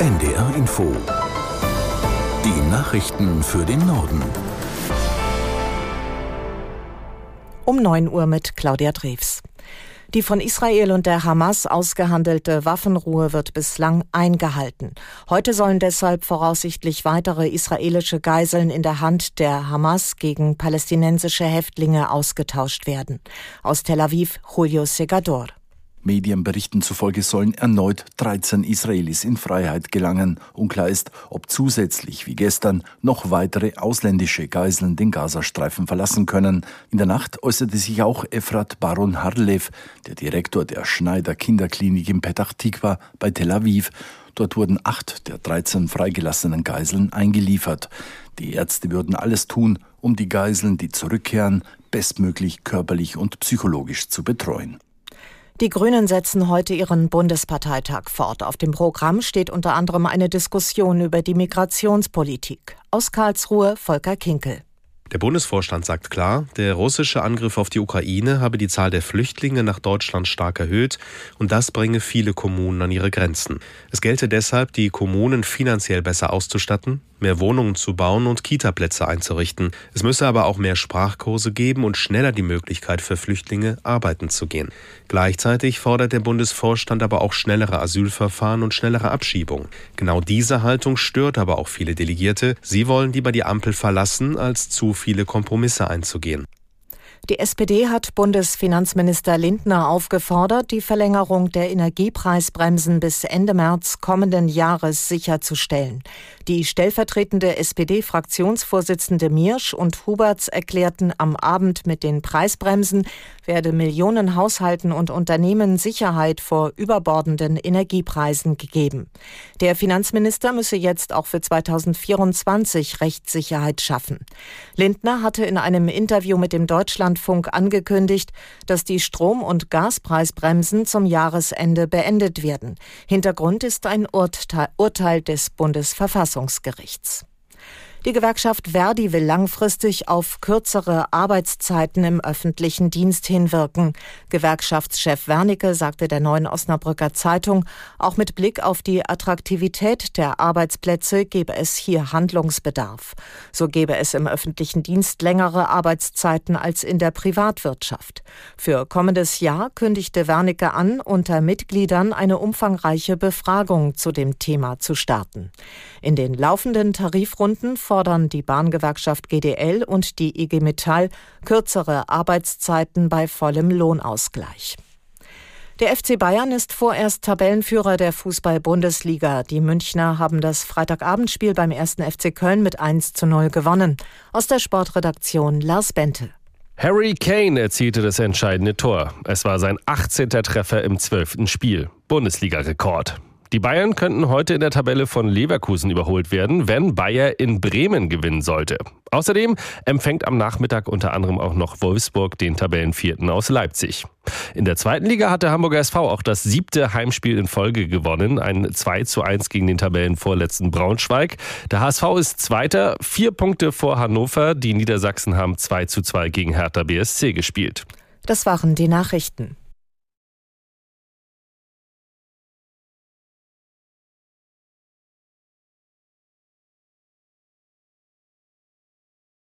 NDR 0.00 0.54
Info. 0.56 0.96
Die 2.42 2.70
Nachrichten 2.70 3.42
für 3.42 3.66
den 3.66 3.86
Norden. 3.86 4.22
Um 7.66 7.82
9 7.82 8.08
Uhr 8.08 8.24
mit 8.24 8.56
Claudia 8.56 8.92
Drews. 8.92 9.42
Die 10.14 10.22
von 10.22 10.40
Israel 10.40 10.92
und 10.92 11.04
der 11.04 11.24
Hamas 11.24 11.66
ausgehandelte 11.66 12.64
Waffenruhe 12.64 13.34
wird 13.34 13.52
bislang 13.52 14.02
eingehalten. 14.10 14.94
Heute 15.28 15.52
sollen 15.52 15.78
deshalb 15.78 16.24
voraussichtlich 16.24 17.04
weitere 17.04 17.46
israelische 17.50 18.20
Geiseln 18.20 18.70
in 18.70 18.82
der 18.82 19.02
Hand 19.02 19.38
der 19.38 19.68
Hamas 19.68 20.16
gegen 20.16 20.56
palästinensische 20.56 21.44
Häftlinge 21.44 22.10
ausgetauscht 22.10 22.86
werden. 22.86 23.20
Aus 23.62 23.82
Tel 23.82 24.00
Aviv, 24.00 24.40
Julio 24.56 24.86
Segador. 24.86 25.48
Medienberichten 26.02 26.80
zufolge 26.80 27.22
sollen 27.22 27.52
erneut 27.52 28.06
13 28.16 28.64
Israelis 28.64 29.22
in 29.24 29.36
Freiheit 29.36 29.92
gelangen. 29.92 30.40
Unklar 30.54 30.88
ist, 30.88 31.10
ob 31.28 31.50
zusätzlich 31.50 32.26
wie 32.26 32.34
gestern 32.34 32.82
noch 33.02 33.30
weitere 33.30 33.76
ausländische 33.76 34.48
Geiseln 34.48 34.96
den 34.96 35.10
Gazastreifen 35.10 35.86
verlassen 35.86 36.24
können. 36.24 36.64
In 36.90 36.96
der 36.98 37.06
Nacht 37.06 37.42
äußerte 37.42 37.76
sich 37.76 38.02
auch 38.02 38.24
Efrat 38.30 38.80
Baron 38.80 39.22
Harlev, 39.22 39.70
der 40.06 40.14
Direktor 40.14 40.64
der 40.64 40.86
Schneider 40.86 41.34
Kinderklinik 41.34 42.08
in 42.08 42.22
Petach 42.22 42.54
Tikva 42.54 42.98
bei 43.18 43.30
Tel 43.30 43.50
Aviv. 43.50 43.90
Dort 44.34 44.56
wurden 44.56 44.78
acht 44.84 45.28
der 45.28 45.36
13 45.36 45.88
freigelassenen 45.88 46.64
Geiseln 46.64 47.12
eingeliefert. 47.12 47.90
Die 48.38 48.54
Ärzte 48.54 48.90
würden 48.90 49.14
alles 49.14 49.48
tun, 49.48 49.78
um 50.00 50.16
die 50.16 50.30
Geiseln, 50.30 50.78
die 50.78 50.88
zurückkehren, 50.88 51.62
bestmöglich 51.90 52.64
körperlich 52.64 53.18
und 53.18 53.38
psychologisch 53.40 54.08
zu 54.08 54.24
betreuen. 54.24 54.78
Die 55.60 55.68
Grünen 55.68 56.06
setzen 56.06 56.48
heute 56.48 56.72
ihren 56.72 57.10
Bundesparteitag 57.10 58.08
fort. 58.08 58.42
Auf 58.42 58.56
dem 58.56 58.70
Programm 58.70 59.20
steht 59.20 59.50
unter 59.50 59.74
anderem 59.74 60.06
eine 60.06 60.30
Diskussion 60.30 61.02
über 61.02 61.20
die 61.20 61.34
Migrationspolitik. 61.34 62.76
Aus 62.90 63.12
Karlsruhe 63.12 63.76
Volker 63.76 64.16
Kinkel. 64.16 64.62
Der 65.12 65.18
Bundesvorstand 65.18 65.84
sagt 65.84 66.08
klar, 66.08 66.46
der 66.56 66.72
russische 66.72 67.22
Angriff 67.22 67.58
auf 67.58 67.68
die 67.68 67.80
Ukraine 67.80 68.40
habe 68.40 68.56
die 68.56 68.68
Zahl 68.68 68.90
der 68.90 69.02
Flüchtlinge 69.02 69.62
nach 69.62 69.80
Deutschland 69.80 70.28
stark 70.28 70.60
erhöht 70.60 70.98
und 71.38 71.52
das 71.52 71.72
bringe 71.72 72.00
viele 72.00 72.32
Kommunen 72.32 72.80
an 72.80 72.90
ihre 72.90 73.10
Grenzen. 73.10 73.60
Es 73.90 74.00
gelte 74.00 74.28
deshalb, 74.28 74.72
die 74.72 74.88
Kommunen 74.88 75.44
finanziell 75.44 76.00
besser 76.00 76.32
auszustatten, 76.32 77.02
mehr 77.22 77.40
Wohnungen 77.40 77.74
zu 77.74 77.94
bauen 77.94 78.26
und 78.26 78.44
Kitaplätze 78.44 79.06
einzurichten. 79.06 79.70
Es 79.94 80.02
müsse 80.02 80.26
aber 80.26 80.46
auch 80.46 80.58
mehr 80.58 80.76
Sprachkurse 80.76 81.52
geben 81.52 81.84
und 81.84 81.96
schneller 81.96 82.32
die 82.32 82.42
Möglichkeit 82.42 83.00
für 83.00 83.16
Flüchtlinge 83.16 83.78
arbeiten 83.82 84.28
zu 84.28 84.46
gehen. 84.46 84.70
Gleichzeitig 85.08 85.78
fordert 85.78 86.12
der 86.12 86.20
Bundesvorstand 86.20 87.02
aber 87.02 87.22
auch 87.22 87.32
schnellere 87.32 87.80
Asylverfahren 87.80 88.62
und 88.62 88.74
schnellere 88.74 89.10
Abschiebung. 89.10 89.68
Genau 89.96 90.20
diese 90.20 90.62
Haltung 90.62 90.96
stört 90.96 91.38
aber 91.38 91.58
auch 91.58 91.68
viele 91.68 91.94
Delegierte. 91.94 92.54
Sie 92.62 92.86
wollen 92.86 93.12
lieber 93.12 93.32
die 93.32 93.44
Ampel 93.44 93.72
verlassen, 93.72 94.38
als 94.38 94.68
zu 94.68 94.94
viele 94.94 95.24
Kompromisse 95.24 95.88
einzugehen. 95.88 96.46
Die 97.28 97.38
SPD 97.38 97.88
hat 97.88 98.14
Bundesfinanzminister 98.14 99.38
Lindner 99.38 99.88
aufgefordert, 99.88 100.70
die 100.70 100.80
Verlängerung 100.80 101.50
der 101.50 101.70
Energiepreisbremsen 101.70 102.98
bis 102.98 103.24
Ende 103.24 103.54
März 103.54 104.00
kommenden 104.00 104.48
Jahres 104.48 105.06
sicherzustellen. 105.06 106.02
Die 106.48 106.64
stellvertretende 106.64 107.56
SPD-Fraktionsvorsitzende 107.58 109.30
Mirsch 109.30 109.74
und 109.74 110.06
Huberts 110.06 110.48
erklärten 110.48 111.12
am 111.18 111.36
Abend 111.36 111.86
mit 111.86 112.02
den 112.02 112.22
Preisbremsen 112.22 113.06
werde 113.44 113.72
Millionen 113.72 114.36
Haushalten 114.36 114.90
und 114.90 115.10
Unternehmen 115.10 115.76
Sicherheit 115.76 116.40
vor 116.40 116.72
überbordenden 116.76 117.56
Energiepreisen 117.56 118.56
gegeben. 118.56 119.08
Der 119.60 119.76
Finanzminister 119.76 120.52
müsse 120.52 120.76
jetzt 120.76 121.12
auch 121.12 121.26
für 121.26 121.40
2024 121.40 123.00
Rechtssicherheit 123.00 123.80
schaffen. 123.80 124.20
Lindner 124.76 125.22
hatte 125.22 125.44
in 125.44 125.58
einem 125.58 125.88
Interview 125.88 126.38
mit 126.38 126.52
dem 126.52 126.66
Deutschlandfunk 127.10 127.48
angekündigt, 127.52 128.32
dass 128.66 128.84
die 128.84 129.00
Strom- 129.00 129.42
und 129.42 129.70
Gaspreisbremsen 129.70 130.86
zum 130.86 131.06
Jahresende 131.06 131.88
beendet 131.88 132.42
werden. 132.42 132.76
Hintergrund 133.08 133.64
ist 133.64 133.86
ein 133.86 134.06
Urteil 134.12 135.22
des 135.22 135.50
Bundesverfassungsgerichts. 135.50 137.24
Die 138.06 138.14
Gewerkschaft 138.14 138.68
Verdi 138.68 139.12
will 139.12 139.24
langfristig 139.24 140.08
auf 140.08 140.40
kürzere 140.40 141.12
Arbeitszeiten 141.12 142.02
im 142.02 142.20
öffentlichen 142.22 142.88
Dienst 142.88 143.26
hinwirken. 143.26 143.92
Gewerkschaftschef 144.30 145.28
Wernicke 145.28 145.74
sagte 145.74 146.08
der 146.08 146.20
neuen 146.20 146.46
Osnabrücker 146.46 147.12
Zeitung, 147.12 147.66
auch 147.98 148.16
mit 148.16 148.34
Blick 148.34 148.62
auf 148.62 148.80
die 148.80 149.06
Attraktivität 149.06 150.16
der 150.16 150.40
Arbeitsplätze 150.40 151.26
gebe 151.26 151.54
es 151.54 151.76
hier 151.76 152.10
Handlungsbedarf. 152.10 153.12
So 153.52 153.68
gebe 153.68 153.94
es 153.98 154.14
im 154.14 154.26
öffentlichen 154.26 154.82
Dienst 154.82 155.20
längere 155.20 155.68
Arbeitszeiten 155.68 156.56
als 156.56 156.84
in 156.84 156.98
der 156.98 157.10
Privatwirtschaft. 157.10 158.22
Für 158.56 158.86
kommendes 158.86 159.40
Jahr 159.40 159.68
kündigte 159.68 160.26
Wernicke 160.26 160.72
an, 160.72 161.02
unter 161.02 161.42
Mitgliedern 161.42 162.14
eine 162.14 162.38
umfangreiche 162.38 163.18
Befragung 163.18 163.94
zu 163.94 164.10
dem 164.10 164.38
Thema 164.38 164.78
zu 164.78 164.94
starten. 164.94 165.52
In 166.00 166.16
den 166.16 166.32
laufenden 166.32 166.94
Tarifrunden 166.94 167.76
fordern 167.90 168.28
die 168.28 168.42
Bahngewerkschaft 168.42 169.28
GDL 169.28 169.82
und 169.82 170.20
die 170.20 170.40
IG 170.40 170.60
Metall 170.60 171.08
kürzere 171.44 172.08
Arbeitszeiten 172.08 173.08
bei 173.08 173.26
vollem 173.26 173.68
Lohnausgleich. 173.68 174.76
Der 175.80 175.96
FC 175.96 176.16
Bayern 176.16 176.52
ist 176.52 176.72
vorerst 176.72 177.24
Tabellenführer 177.24 177.96
der 177.96 178.12
Fußball-Bundesliga. 178.12 179.42
Die 179.42 179.60
Münchner 179.60 180.20
haben 180.20 180.40
das 180.40 180.62
Freitagabendspiel 180.62 181.52
beim 181.52 181.72
ersten 181.72 182.08
FC 182.08 182.32
Köln 182.32 182.62
mit 182.62 182.78
1 182.78 183.12
zu 183.12 183.26
0 183.26 183.50
gewonnen. 183.50 183.96
Aus 184.32 184.46
der 184.46 184.60
Sportredaktion 184.60 185.60
Lars 185.60 185.92
Bente. 185.92 186.30
Harry 186.76 187.14
Kane 187.14 187.58
erzielte 187.58 188.02
das 188.02 188.20
entscheidende 188.20 188.76
Tor. 188.76 189.14
Es 189.24 189.44
war 189.44 189.58
sein 189.58 189.78
18. 189.86 190.28
Treffer 190.28 190.84
im 190.84 190.96
12. 190.96 191.48
Spiel. 191.50 191.90
Bundesliga-Rekord. 192.06 193.20
Die 193.52 193.58
Bayern 193.58 193.96
könnten 193.96 194.28
heute 194.28 194.54
in 194.54 194.60
der 194.60 194.70
Tabelle 194.70 195.08
von 195.08 195.26
Leverkusen 195.26 195.90
überholt 195.90 196.30
werden, 196.30 196.68
wenn 196.68 196.94
Bayer 196.94 197.40
in 197.40 197.60
Bremen 197.60 198.08
gewinnen 198.08 198.42
sollte. 198.42 198.78
Außerdem 199.10 199.56
empfängt 199.86 200.28
am 200.28 200.38
Nachmittag 200.38 200.86
unter 200.86 201.14
anderem 201.14 201.40
auch 201.40 201.54
noch 201.54 201.80
Wolfsburg 201.80 202.38
den 202.38 202.56
Tabellenvierten 202.56 203.28
aus 203.28 203.48
Leipzig. 203.48 204.04
In 204.54 204.64
der 204.64 204.76
zweiten 204.76 205.06
Liga 205.06 205.30
hat 205.30 205.42
der 205.42 205.50
Hamburger 205.50 205.80
SV 205.80 206.08
auch 206.08 206.22
das 206.22 206.44
siebte 206.44 206.94
Heimspiel 206.94 207.38
in 207.38 207.48
Folge 207.48 207.88
gewonnen, 207.88 208.38
ein 208.38 208.72
2 208.72 209.02
zu 209.02 209.22
1 209.22 209.48
gegen 209.48 209.66
den 209.66 209.78
Tabellenvorletzten 209.78 210.70
Braunschweig. 210.70 211.36
Der 211.72 211.80
HSV 211.80 212.04
ist 212.20 212.40
Zweiter, 212.40 212.94
vier 213.00 213.32
Punkte 213.32 213.72
vor 213.72 213.98
Hannover. 213.98 214.54
Die 214.54 214.74
Niedersachsen 214.74 215.36
haben 215.36 215.58
2 215.58 215.86
zu 215.86 216.02
2 216.02 216.28
gegen 216.28 216.54
Hertha 216.54 216.84
BSC 216.84 217.32
gespielt. 217.32 217.84
Das 218.26 218.46
waren 218.46 218.76
die 218.76 218.86
Nachrichten. 218.86 219.56